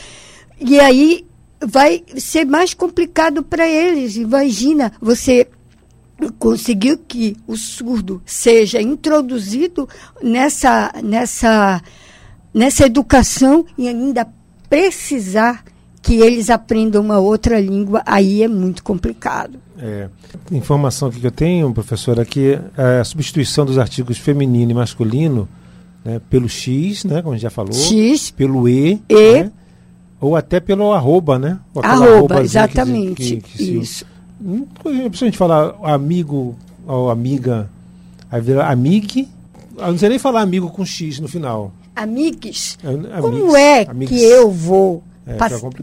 e 0.61 0.78
aí 0.78 1.26
vai 1.64 2.02
ser 2.16 2.45
mais 2.45 2.75
complicado 2.75 3.42
para 3.42 3.69
eles. 3.69 4.16
Imagina 4.16 4.92
você 5.00 5.49
conseguir 6.38 6.99
que 7.09 7.37
o 7.47 7.57
surdo 7.57 8.23
seja 8.25 8.81
introduzido 8.81 9.88
nessa, 10.23 10.92
nessa, 11.02 11.83
nessa 12.54 12.87
educação 12.87 13.64
e 13.76 13.88
ainda 13.88 14.26
precisar 14.69 15.64
que 16.02 16.16
eles 16.16 16.50
aprendam 16.50 17.00
uma 17.00 17.18
outra 17.18 17.61
língua, 17.61 18.02
aí 18.04 18.42
é 18.42 18.49
muito 18.49 18.82
complicado. 18.82 19.59
É. 19.78 20.09
Informação 20.50 21.11
que 21.11 21.25
eu 21.25 21.30
tenho, 21.30 21.73
professor, 21.73 22.18
aqui 22.18 22.59
é 22.76 23.00
a 23.00 23.04
substituição 23.04 23.64
dos 23.64 23.78
artigos 23.78 24.18
feminino 24.18 24.73
e 24.73 24.75
masculino 24.75 25.49
né, 26.04 26.21
pelo 26.28 26.49
X, 26.49 27.04
né, 27.04 27.23
como 27.23 27.32
a 27.32 27.37
gente 27.37 27.42
já 27.42 27.50
falou, 27.50 27.73
X, 27.73 28.32
pelo 28.32 28.68
E, 28.68 29.00
e 29.09 29.32
né, 29.35 29.52
ou 30.21 30.37
até 30.37 30.59
pelo 30.59 30.92
arroba, 30.92 31.38
né? 31.38 31.59
Arroba, 31.82 32.42
exatamente. 32.42 33.37
Que, 33.37 33.40
que, 33.40 33.78
isso. 33.78 34.04
Hum, 34.40 34.66
se 35.12 35.25
a 35.25 35.26
gente 35.26 35.38
falar 35.38 35.75
amigo 35.82 36.56
ou 36.87 37.11
amiga, 37.11 37.71
aí 38.30 38.40
vira 38.40 38.66
amig, 38.66 39.28
eu 39.76 39.88
não 39.88 39.99
sei 39.99 40.09
nem 40.09 40.18
falar 40.18 40.42
amigo 40.42 40.68
com 40.71 40.85
X 40.85 41.21
no 41.21 41.28
final. 41.28 41.73
Amigues. 41.94 42.78
É, 42.85 43.21
como 43.21 43.56
é 43.56 43.85
amigues. 43.88 44.16
que 44.16 44.25
eu 44.25 44.50
vou 44.50 45.02
é? 45.26 45.36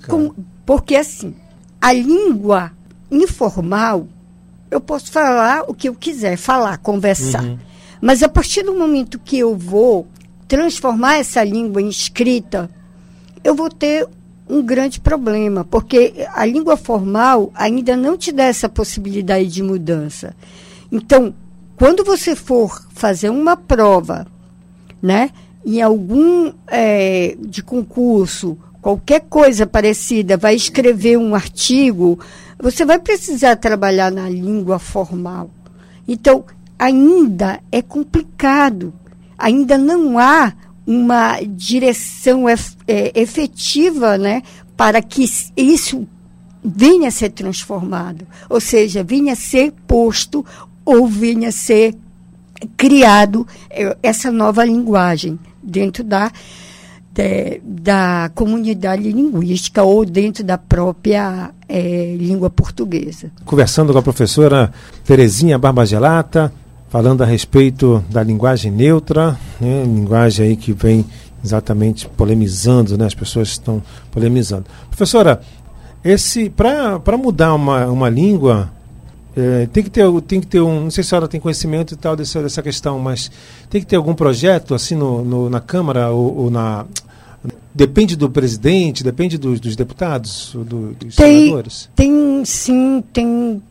Com, 0.08 0.34
porque 0.66 0.96
assim, 0.96 1.36
a 1.82 1.94
língua 1.94 2.72
informal, 3.12 4.08
eu 4.70 4.80
posso 4.80 5.12
falar 5.12 5.64
o 5.68 5.74
que 5.74 5.90
eu 5.90 5.96
quiser, 5.96 6.38
falar, 6.38 6.78
conversar. 6.78 7.44
Uhum. 7.44 7.58
Mas 8.02 8.24
a 8.24 8.30
partir 8.30 8.64
do 8.64 8.74
momento 8.74 9.20
que 9.20 9.40
eu 9.40 9.56
vou 9.56 10.08
transformar 10.48 11.18
essa 11.18 11.44
língua 11.44 11.82
em 11.82 11.90
escrita, 11.90 12.70
eu 13.44 13.56
vou 13.56 13.70
ter 13.70 14.08
um 14.50 14.64
grande 14.64 15.00
problema, 15.00 15.64
porque 15.64 16.28
a 16.34 16.44
língua 16.46 16.76
formal 16.76 17.52
ainda 17.54 17.96
não 17.96 18.18
te 18.18 18.32
dá 18.32 18.46
essa 18.46 18.68
possibilidade 18.68 19.48
de 19.48 19.62
mudança. 19.62 20.36
Então, 20.92 21.34
quando 21.78 22.04
você 22.04 22.36
for 22.36 22.84
fazer 22.90 23.30
uma 23.30 23.56
prova, 23.56 24.26
né, 25.02 25.30
em 25.66 25.82
algum 25.82 26.52
é, 26.68 27.38
de 27.40 27.62
concurso, 27.62 28.58
qualquer 28.82 29.22
coisa 29.22 29.66
parecida, 29.66 30.38
vai 30.38 30.56
escrever 30.56 31.18
um 31.18 31.36
artigo, 31.36 32.20
você 32.58 32.86
vai 32.86 33.00
precisar 33.00 33.56
trabalhar 33.56 34.12
na 34.12 34.30
língua 34.30 34.80
formal. 34.80 35.50
Então, 36.08 36.44
ainda 36.78 37.60
é 37.72 37.82
complicado, 37.82 38.94
ainda 39.38 39.78
não 39.78 40.18
há 40.18 40.54
uma 40.88 41.40
direção 41.42 42.48
é, 42.50 42.58
efetiva 43.14 44.18
né, 44.18 44.42
para 44.76 45.02
que 45.02 45.24
isso 45.56 46.08
venha 46.64 47.10
a 47.10 47.12
ser 47.12 47.30
transformado, 47.30 48.26
ou 48.50 48.60
seja, 48.60 49.04
venha 49.04 49.34
a 49.34 49.36
ser 49.36 49.72
posto 49.86 50.46
ou 50.84 51.08
venha 51.08 51.50
a 51.50 51.52
ser 51.52 51.96
criado 52.76 53.48
é, 53.70 53.96
essa 54.02 54.32
nova 54.32 54.66
linguagem 54.66 55.40
dentro 55.62 56.04
da 56.04 56.32
de, 57.20 57.60
da 57.66 58.32
comunidade 58.34 59.12
linguística 59.12 59.84
ou 59.84 60.06
dentro 60.06 60.42
da 60.42 60.58
própria 60.58 61.52
é, 61.68 62.16
língua 62.18 62.50
portuguesa. 62.50 63.30
Conversando 63.44 63.92
com 63.92 64.00
a 64.00 64.02
professora 64.02 64.72
Terezinha 65.04 65.58
Barbagelata, 65.58 66.54
falando 66.88 67.22
a 67.22 67.26
respeito 67.26 68.04
da 68.10 68.24
linguagem 68.24 68.72
neutra, 68.72 69.38
né, 69.60 69.84
linguagem 69.84 70.48
aí 70.48 70.56
que 70.56 70.72
vem 70.72 71.06
exatamente 71.44 72.08
polemizando, 72.08 72.98
né, 72.98 73.06
as 73.06 73.14
pessoas 73.14 73.50
estão 73.50 73.84
polemizando. 74.12 74.66
Professora, 74.88 75.42
esse 76.04 76.50
para 76.50 77.18
mudar 77.18 77.54
uma, 77.54 77.86
uma 77.88 78.10
língua 78.10 78.72
é, 79.36 79.68
tem 79.68 79.84
que 79.84 79.90
ter 79.90 80.06
tem 80.22 80.40
que 80.40 80.48
ter 80.48 80.62
um 80.62 80.84
não 80.84 80.92
sei 80.92 81.04
se 81.04 81.10
a 81.10 81.12
senhora 81.12 81.28
tem 81.28 81.40
conhecimento 81.40 81.94
e 81.94 81.98
tal 81.98 82.16
dessa, 82.16 82.42
dessa 82.42 82.62
questão, 82.62 82.98
mas 82.98 83.30
tem 83.70 83.82
que 83.82 83.88
ter 83.88 83.98
algum 83.98 84.14
projeto 84.14 84.74
assim 84.74 84.96
no, 84.96 85.24
no 85.24 85.50
na 85.50 85.60
Câmara 85.60 86.10
ou, 86.12 86.38
ou, 86.38 86.50
na 86.50 86.86
depende 87.74 88.16
do 88.16 88.30
presidente, 88.30 89.04
depende 89.04 89.38
dos, 89.38 89.60
dos 89.60 89.76
deputados, 89.76 90.52
do, 90.54 90.94
dos 90.94 91.16
tem, 91.16 91.46
senadores. 91.46 91.90
Tem 91.96 92.46
sim, 92.46 93.04
tem 93.14 93.62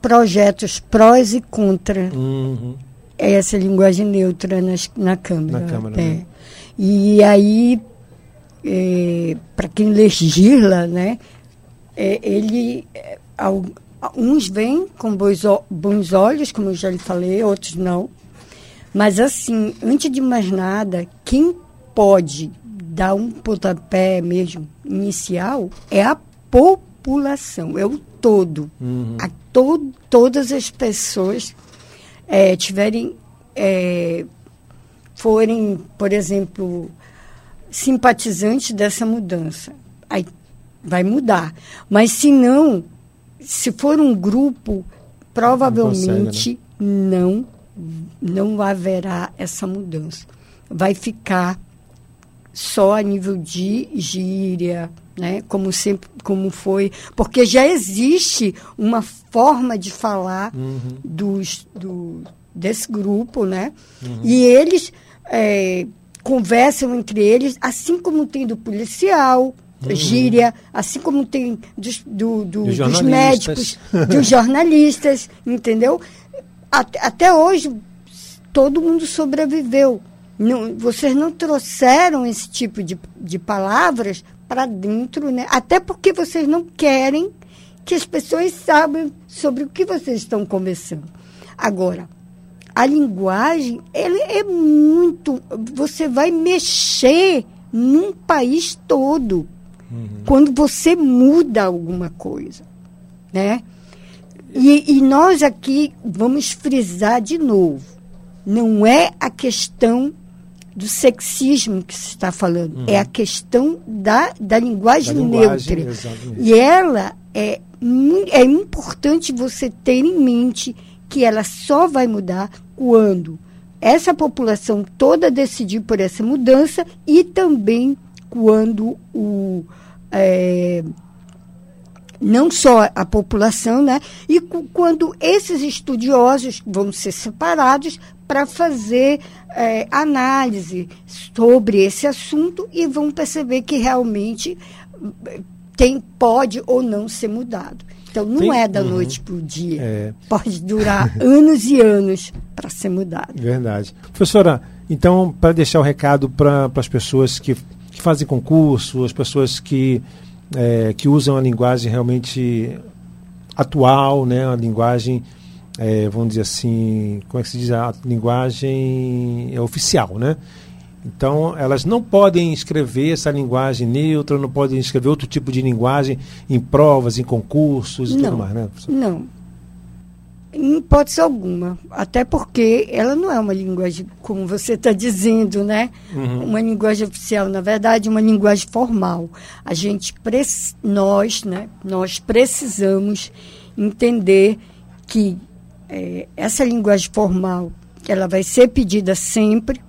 projetos 0.00 0.80
prós 0.80 1.32
e 1.32 1.40
contra 1.40 2.10
uhum. 2.14 2.74
essa 3.16 3.56
linguagem 3.56 4.06
neutra 4.06 4.60
nas, 4.60 4.90
na 4.96 5.16
Câmara. 5.16 5.60
Na 5.60 5.70
Câmara 5.70 6.00
é. 6.00 6.04
né? 6.04 6.26
E 6.78 7.22
aí, 7.22 7.80
é, 8.64 9.36
para 9.54 9.68
quem 9.68 9.90
legisla, 9.90 10.86
né, 10.86 11.18
é, 11.96 12.18
ele, 12.22 12.86
é, 12.94 13.18
uns 14.16 14.48
vêm 14.48 14.86
com 14.98 15.14
bons, 15.14 15.42
bons 15.70 16.12
olhos, 16.12 16.50
como 16.50 16.70
eu 16.70 16.74
já 16.74 16.90
lhe 16.90 16.98
falei, 16.98 17.42
outros 17.44 17.74
não. 17.74 18.10
Mas, 18.92 19.18
assim, 19.18 19.74
antes 19.82 20.10
de 20.10 20.20
mais 20.20 20.50
nada, 20.50 21.06
quem 21.24 21.54
pode 21.94 22.50
dar 22.82 23.14
um 23.14 23.30
pontapé 23.30 24.20
mesmo 24.20 24.68
inicial 24.84 25.70
é 25.90 26.02
a 26.02 26.16
população, 26.50 27.78
é 27.78 27.86
o 27.86 27.98
todo. 27.98 28.70
Uhum. 28.80 29.16
A 29.20 29.28
to 29.52 29.92
todas 30.10 30.50
as 30.52 30.70
pessoas 30.70 31.54
é, 32.26 32.56
tiverem. 32.56 33.16
É, 33.56 34.24
forem, 35.14 35.80
por 35.96 36.12
exemplo, 36.12 36.90
simpatizantes 37.70 38.72
dessa 38.72 39.06
mudança. 39.06 39.72
Aí 40.10 40.26
vai 40.82 41.02
mudar. 41.02 41.54
Mas 41.88 42.12
se 42.12 42.30
não, 42.30 42.84
se 43.40 43.72
for 43.72 44.00
um 44.00 44.14
grupo, 44.14 44.84
provavelmente 45.32 46.06
não, 46.06 46.24
consegue, 46.26 46.58
né? 46.78 47.18
não, 47.18 47.46
não 48.20 48.62
haverá 48.62 49.32
essa 49.38 49.66
mudança. 49.66 50.26
Vai 50.68 50.94
ficar 50.94 51.58
só 52.54 52.96
a 52.96 53.02
nível 53.02 53.36
de 53.36 53.88
gíria, 53.94 54.88
né? 55.18 55.42
Como 55.48 55.72
sempre, 55.72 56.08
como 56.22 56.48
foi, 56.50 56.92
porque 57.16 57.44
já 57.44 57.66
existe 57.66 58.54
uma 58.78 59.02
forma 59.02 59.76
de 59.76 59.90
falar 59.90 60.54
uhum. 60.54 60.78
dos, 61.04 61.66
do, 61.74 62.22
desse 62.54 62.90
grupo, 62.90 63.44
né? 63.44 63.72
Uhum. 64.00 64.20
E 64.22 64.44
eles 64.44 64.92
é, 65.26 65.84
conversam 66.22 66.94
entre 66.94 67.20
eles, 67.20 67.56
assim 67.60 67.98
como 68.00 68.24
tem 68.24 68.46
do 68.46 68.56
policial, 68.56 69.54
uhum. 69.84 69.94
gíria, 69.96 70.54
assim 70.72 71.00
como 71.00 71.26
tem 71.26 71.58
dos, 71.76 72.02
do, 72.06 72.44
do, 72.44 72.64
dos 72.64 73.02
médicos, 73.02 73.78
dos 74.08 74.28
jornalistas, 74.28 75.28
entendeu? 75.44 76.00
Até, 76.70 77.00
até 77.04 77.32
hoje, 77.32 77.74
todo 78.52 78.80
mundo 78.80 79.06
sobreviveu. 79.06 80.00
Não, 80.38 80.74
vocês 80.76 81.14
não 81.14 81.30
trouxeram 81.30 82.26
esse 82.26 82.48
tipo 82.48 82.82
de, 82.82 82.98
de 83.16 83.38
palavras 83.38 84.24
para 84.48 84.66
dentro, 84.66 85.30
né? 85.30 85.46
Até 85.48 85.78
porque 85.78 86.12
vocês 86.12 86.46
não 86.48 86.64
querem 86.64 87.30
que 87.84 87.94
as 87.94 88.04
pessoas 88.04 88.52
saibam 88.52 89.12
sobre 89.26 89.64
o 89.64 89.68
que 89.68 89.84
vocês 89.84 90.18
estão 90.18 90.44
conversando. 90.44 91.04
Agora, 91.56 92.08
a 92.74 92.84
linguagem, 92.86 93.80
ele 93.92 94.18
é 94.22 94.42
muito. 94.42 95.40
Você 95.74 96.08
vai 96.08 96.30
mexer 96.30 97.44
num 97.72 98.12
país 98.12 98.78
todo 98.88 99.46
uhum. 99.90 100.08
quando 100.26 100.52
você 100.52 100.96
muda 100.96 101.64
alguma 101.64 102.10
coisa, 102.10 102.64
né? 103.32 103.62
E, 104.52 104.96
e 104.96 105.00
nós 105.00 105.42
aqui 105.42 105.92
vamos 106.04 106.52
frisar 106.52 107.20
de 107.20 107.38
novo. 107.38 107.84
Não 108.46 108.86
é 108.86 109.10
a 109.18 109.30
questão 109.30 110.12
do 110.74 110.88
sexismo 110.88 111.82
que 111.82 111.94
se 111.94 112.08
está 112.08 112.32
falando, 112.32 112.78
uhum. 112.78 112.84
é 112.88 112.98
a 112.98 113.04
questão 113.04 113.78
da, 113.86 114.32
da 114.40 114.58
linguagem, 114.58 115.14
da 115.14 115.22
neutra. 115.22 115.86
E 116.36 116.52
ela 116.52 117.14
é, 117.32 117.60
é 118.30 118.42
importante 118.42 119.32
você 119.32 119.70
ter 119.70 120.04
em 120.04 120.18
mente 120.18 120.74
que 121.08 121.24
ela 121.24 121.44
só 121.44 121.86
vai 121.86 122.06
mudar 122.06 122.50
quando 122.74 123.38
essa 123.80 124.12
população 124.14 124.84
toda 124.96 125.30
decidir 125.30 125.80
por 125.80 126.00
essa 126.00 126.22
mudança 126.22 126.86
e 127.06 127.22
também 127.22 127.96
quando 128.30 128.96
o 129.14 129.64
é, 130.10 130.82
não 132.20 132.50
só 132.50 132.88
a 132.94 133.04
população, 133.04 133.82
né? 133.82 134.00
E 134.28 134.40
quando 134.40 135.14
esses 135.20 135.60
estudiosos 135.60 136.62
vão 136.66 136.90
ser 136.90 137.12
separados 137.12 138.00
para 138.26 138.46
fazer 138.46 139.20
é, 139.50 139.86
análise 139.90 140.88
sobre 141.06 141.84
esse 141.84 142.06
assunto 142.06 142.68
e 142.72 142.86
vão 142.86 143.10
perceber 143.10 143.62
que 143.62 143.76
realmente 143.76 144.56
é, 145.26 145.40
tem 145.76 146.00
pode 146.18 146.62
ou 146.66 146.82
não 146.82 147.08
ser 147.08 147.28
mudado. 147.28 147.84
Então 148.10 148.24
não 148.24 148.38
tem, 148.38 148.60
é 148.60 148.68
da 148.68 148.80
uhum, 148.80 148.90
noite 148.90 149.20
para 149.20 149.34
o 149.34 149.42
dia. 149.42 149.82
É. 149.82 150.14
Pode 150.28 150.62
durar 150.62 151.12
anos 151.20 151.64
e 151.64 151.80
anos 151.80 152.32
para 152.54 152.70
ser 152.70 152.88
mudado. 152.88 153.34
Verdade. 153.34 153.92
Professora, 154.12 154.62
então, 154.88 155.34
para 155.40 155.52
deixar 155.52 155.80
o 155.80 155.82
recado 155.82 156.28
para 156.28 156.70
as 156.76 156.88
pessoas 156.88 157.38
que, 157.38 157.56
que 157.90 158.00
fazem 158.00 158.26
concurso, 158.26 159.04
as 159.04 159.12
pessoas 159.12 159.58
que, 159.58 160.00
é, 160.54 160.94
que 160.96 161.08
usam 161.08 161.36
a 161.36 161.40
linguagem 161.40 161.90
realmente 161.90 162.78
atual, 163.56 164.26
né, 164.26 164.46
a 164.46 164.54
linguagem, 164.54 165.22
é, 165.78 166.08
vamos 166.08 166.28
dizer 166.28 166.42
assim, 166.42 167.20
como 167.28 167.40
é 167.40 167.42
que 167.42 167.48
se 167.48 167.58
diz, 167.58 167.70
a 167.70 167.92
linguagem 168.04 169.50
é 169.52 169.60
oficial, 169.60 170.18
né? 170.18 170.36
Então, 171.04 171.56
elas 171.58 171.84
não 171.84 172.02
podem 172.02 172.52
escrever 172.52 173.12
essa 173.12 173.30
linguagem 173.30 173.86
neutra, 173.86 174.38
não 174.38 174.48
podem 174.48 174.78
escrever 174.78 175.08
outro 175.08 175.26
tipo 175.26 175.52
de 175.52 175.60
linguagem 175.60 176.18
em 176.48 176.58
provas, 176.58 177.18
em 177.18 177.24
concursos 177.24 178.12
e 178.12 178.16
não, 178.16 178.24
tudo 178.24 178.38
mais, 178.38 178.54
né? 178.54 178.68
Não. 178.88 179.26
Em 180.50 180.78
hipótese 180.78 181.20
alguma. 181.20 181.76
Até 181.90 182.24
porque 182.24 182.88
ela 182.90 183.14
não 183.14 183.30
é 183.30 183.38
uma 183.38 183.52
linguagem, 183.52 184.06
como 184.22 184.46
você 184.46 184.74
está 184.74 184.92
dizendo, 184.92 185.62
né? 185.62 185.90
Uhum. 186.14 186.44
Uma 186.44 186.60
linguagem 186.60 187.06
oficial, 187.06 187.50
na 187.50 187.60
verdade, 187.60 188.08
uma 188.08 188.20
linguagem 188.20 188.66
formal. 188.70 189.28
A 189.62 189.74
gente, 189.74 190.14
nós, 190.82 191.44
né? 191.44 191.68
Nós 191.84 192.18
precisamos 192.18 193.30
entender 193.76 194.58
que 195.06 195.36
é, 195.88 196.26
essa 196.36 196.64
linguagem 196.64 197.10
formal, 197.12 197.72
ela 198.08 198.26
vai 198.26 198.42
ser 198.42 198.68
pedida 198.68 199.14
sempre 199.14 199.80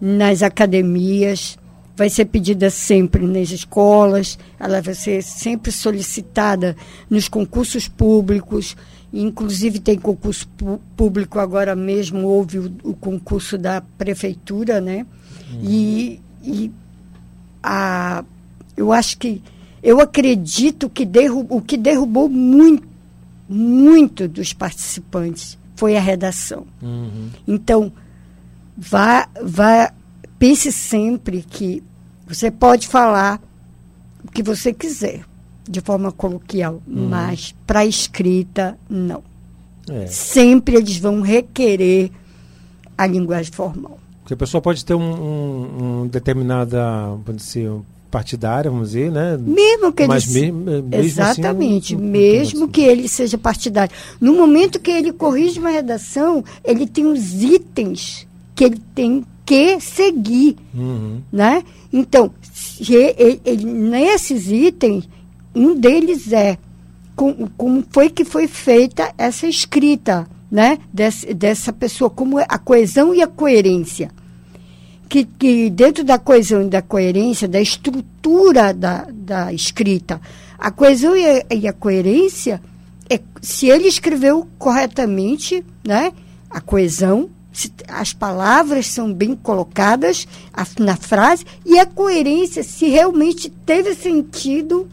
nas 0.00 0.42
academias, 0.42 1.58
vai 1.96 2.08
ser 2.08 2.24
pedida 2.24 2.70
sempre 2.70 3.24
nas 3.26 3.50
escolas, 3.50 4.38
ela 4.58 4.80
vai 4.80 4.94
ser 4.94 5.22
sempre 5.22 5.70
solicitada 5.70 6.76
nos 7.08 7.28
concursos 7.28 7.86
públicos, 7.86 8.76
inclusive 9.12 9.78
tem 9.78 9.98
concurso 9.98 10.48
público 10.96 11.38
agora 11.38 11.76
mesmo, 11.76 12.26
houve 12.26 12.58
o, 12.58 12.72
o 12.82 12.94
concurso 12.94 13.58
da 13.58 13.80
prefeitura, 13.80 14.80
né? 14.80 15.06
Uhum. 15.52 15.60
E, 15.62 16.20
e 16.42 16.72
a, 17.62 18.24
eu 18.76 18.92
acho 18.92 19.18
que, 19.18 19.42
eu 19.82 20.00
acredito 20.00 20.88
que 20.88 21.04
derrub, 21.04 21.46
o 21.50 21.60
que 21.60 21.76
derrubou 21.76 22.28
muito, 22.28 22.88
muito 23.52 24.26
dos 24.26 24.52
participantes 24.52 25.58
foi 25.76 25.96
a 25.96 26.00
redação. 26.00 26.66
Uhum. 26.80 27.28
Então, 27.46 27.92
vá, 28.76 29.28
vá, 29.42 29.92
pense 30.38 30.72
sempre 30.72 31.42
que 31.42 31.82
você 32.26 32.50
pode 32.50 32.88
falar 32.88 33.40
o 34.24 34.30
que 34.30 34.42
você 34.42 34.72
quiser, 34.72 35.24
de 35.68 35.80
forma 35.80 36.10
coloquial, 36.10 36.82
uhum. 36.86 37.08
mas 37.08 37.54
para 37.66 37.84
escrita, 37.84 38.78
não. 38.88 39.22
É. 39.90 40.06
Sempre 40.06 40.76
eles 40.76 40.96
vão 40.96 41.20
requerer 41.20 42.10
a 42.96 43.06
linguagem 43.06 43.52
formal. 43.52 43.98
Porque 44.20 44.34
a 44.34 44.36
pessoa 44.36 44.62
pode 44.62 44.84
ter 44.84 44.94
um, 44.94 45.02
um, 45.02 46.02
um 46.02 46.06
determinada, 46.06 46.80
pode 47.24 47.42
ser 47.42 47.70
partidária, 48.12 48.70
vamos 48.70 48.90
dizer, 48.90 49.10
né? 49.10 49.38
Mesmo 49.40 49.90
que 49.90 50.06
Mas 50.06 50.36
ele 50.36 50.52
mesmo, 50.52 50.64
mesmo 50.64 50.94
assim, 50.94 51.06
exatamente, 51.06 51.94
assim, 51.94 52.04
mesmo 52.04 52.68
que 52.68 52.82
ele 52.82 53.08
seja 53.08 53.38
partidário. 53.38 53.92
No 54.20 54.34
momento 54.34 54.78
que 54.78 54.90
ele 54.90 55.12
corrige 55.12 55.58
uma 55.58 55.70
redação, 55.70 56.44
ele 56.62 56.86
tem 56.86 57.06
os 57.06 57.42
itens 57.42 58.26
que 58.54 58.64
ele 58.64 58.80
tem 58.94 59.24
que 59.46 59.80
seguir, 59.80 60.56
uhum. 60.74 61.22
né? 61.32 61.64
Então, 61.90 62.30
ele, 62.78 63.40
ele, 63.44 63.64
nesses 63.64 64.46
itens, 64.48 65.08
um 65.54 65.74
deles 65.74 66.30
é 66.32 66.58
com, 67.16 67.48
como 67.56 67.82
foi 67.90 68.10
que 68.10 68.26
foi 68.26 68.46
feita 68.46 69.10
essa 69.16 69.46
escrita, 69.46 70.28
né? 70.50 70.78
Des, 70.92 71.26
dessa 71.34 71.72
pessoa, 71.72 72.10
como 72.10 72.38
é 72.38 72.44
a 72.46 72.58
coesão 72.58 73.14
e 73.14 73.22
a 73.22 73.26
coerência. 73.26 74.10
Que, 75.12 75.24
que 75.26 75.68
dentro 75.68 76.02
da 76.04 76.18
coesão 76.18 76.62
e 76.62 76.70
da 76.70 76.80
coerência, 76.80 77.46
da 77.46 77.60
estrutura 77.60 78.72
da, 78.72 79.06
da 79.12 79.52
escrita, 79.52 80.18
a 80.58 80.70
coesão 80.70 81.14
e 81.14 81.26
a, 81.26 81.44
e 81.54 81.68
a 81.68 81.72
coerência 81.74 82.62
é 83.10 83.20
se 83.42 83.68
ele 83.68 83.88
escreveu 83.88 84.48
corretamente, 84.58 85.62
né? 85.84 86.14
A 86.48 86.62
coesão 86.62 87.28
se 87.52 87.70
as 87.86 88.14
palavras 88.14 88.86
são 88.86 89.12
bem 89.12 89.36
colocadas 89.36 90.26
na 90.78 90.96
frase 90.96 91.44
e 91.66 91.78
a 91.78 91.84
coerência, 91.84 92.62
se 92.62 92.88
realmente 92.88 93.50
teve 93.50 93.94
sentido 93.94 94.88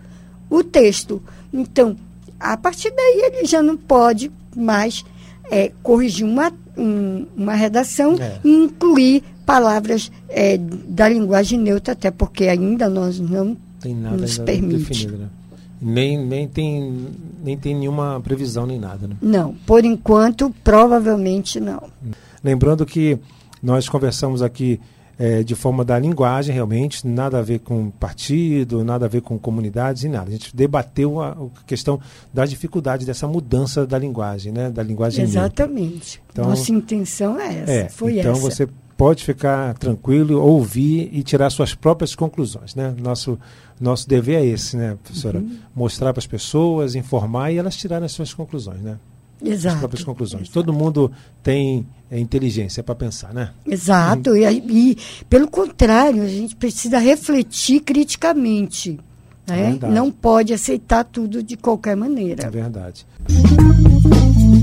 o 0.50 0.62
texto. 0.62 1.24
Então, 1.54 1.96
a 2.38 2.58
partir 2.58 2.92
daí 2.92 3.22
ele 3.24 3.46
já 3.46 3.62
não 3.62 3.78
pode 3.78 4.30
mais 4.54 5.06
é, 5.50 5.72
corrigir 5.82 6.26
uma, 6.26 6.52
um, 6.78 7.26
uma 7.36 7.54
redação 7.54 8.16
é. 8.20 8.40
e 8.44 8.50
incluir 8.50 9.24
palavras 9.50 10.12
é, 10.30 10.60
da 10.60 11.10
linguagem 11.10 11.58
neutra, 11.58 11.94
até 11.94 12.12
porque 12.12 12.48
ainda 12.48 12.88
nós 12.88 13.20
não 13.20 13.58
tem 13.82 13.96
nada 13.96 14.16
nos 14.16 14.38
permite. 14.38 14.90
Definido, 14.90 15.18
né? 15.18 15.30
Nem, 15.82 16.24
nem, 16.24 16.48
tem, 16.48 17.08
nem 17.44 17.58
tem 17.58 17.74
nenhuma 17.74 18.22
previsão 18.22 18.68
nem 18.68 18.78
nada. 18.78 19.08
Né? 19.08 19.16
Não, 19.20 19.56
por 19.66 19.84
enquanto, 19.84 20.54
provavelmente 20.64 21.60
não. 21.60 21.82
Lembrando 22.44 22.86
que 22.86 23.18
nós 23.64 23.90
conversamos 23.90 24.44
aqui 24.44 24.80
é, 25.18 25.42
de 25.42 25.56
forma 25.56 25.84
da 25.84 25.98
linguagem, 25.98 26.54
realmente, 26.54 27.08
nada 27.08 27.40
a 27.40 27.42
ver 27.42 27.60
com 27.60 27.90
partido, 27.90 28.84
nada 28.84 29.08
a 29.08 29.10
ver 29.10 29.22
com 29.22 29.40
comunidades 29.40 30.04
e 30.04 30.10
nada. 30.10 30.30
A 30.30 30.32
gente 30.32 30.56
debateu 30.56 31.20
a, 31.20 31.32
a 31.32 31.64
questão 31.66 32.00
das 32.32 32.52
dificuldades 32.52 33.04
dessa 33.04 33.28
mudança 33.28 33.88
da 33.88 33.98
linguagem, 33.98 34.52
né? 34.52 34.70
Da 34.70 34.84
linguagem 34.84 35.24
Exatamente. 35.24 36.22
Então, 36.32 36.50
Nossa 36.50 36.72
intenção 36.72 37.40
é 37.40 37.62
essa, 37.62 37.72
é, 37.72 37.90
foi 37.90 38.20
então 38.20 38.34
essa. 38.34 38.42
você 38.42 38.70
pode 39.00 39.24
ficar 39.24 39.76
tranquilo, 39.76 40.44
ouvir 40.44 41.10
e 41.14 41.24
tirar 41.24 41.50
suas 41.50 41.74
próprias 41.74 42.14
conclusões. 42.14 42.76
Né? 42.76 42.94
Nosso, 43.02 43.40
nosso 43.80 44.06
dever 44.06 44.42
é 44.42 44.46
esse, 44.46 44.76
né, 44.76 44.98
professora? 45.02 45.40
Uhum. 45.40 45.58
Mostrar 45.74 46.12
para 46.12 46.20
as 46.20 46.28
pessoas, 46.28 46.96
informar 46.96 47.50
e 47.50 47.58
elas 47.58 47.78
tirarem 47.78 48.06
as 48.06 48.12
suas 48.12 48.34
conclusões. 48.34 48.82
Né? 48.82 48.98
Exato. 49.42 49.76
As 49.76 49.80
próprias 49.80 50.04
conclusões. 50.04 50.42
Exato. 50.42 50.54
Todo 50.54 50.74
mundo 50.74 51.10
tem 51.42 51.88
é, 52.12 52.20
inteligência 52.20 52.84
para 52.84 52.94
pensar, 52.94 53.34
né? 53.34 53.52
Exato. 53.66 54.36
E, 54.36 54.44
e, 54.46 54.98
pelo 55.30 55.50
contrário, 55.50 56.22
a 56.22 56.28
gente 56.28 56.58
precisa 56.58 57.00
refletir 57.00 57.80
criticamente. 57.80 59.00
Né? 59.48 59.80
É 59.82 59.88
Não 59.88 60.12
pode 60.12 60.54
aceitar 60.54 61.06
tudo 61.06 61.42
de 61.42 61.56
qualquer 61.56 61.96
maneira. 61.96 62.46
É 62.46 62.50
verdade. 62.50 63.08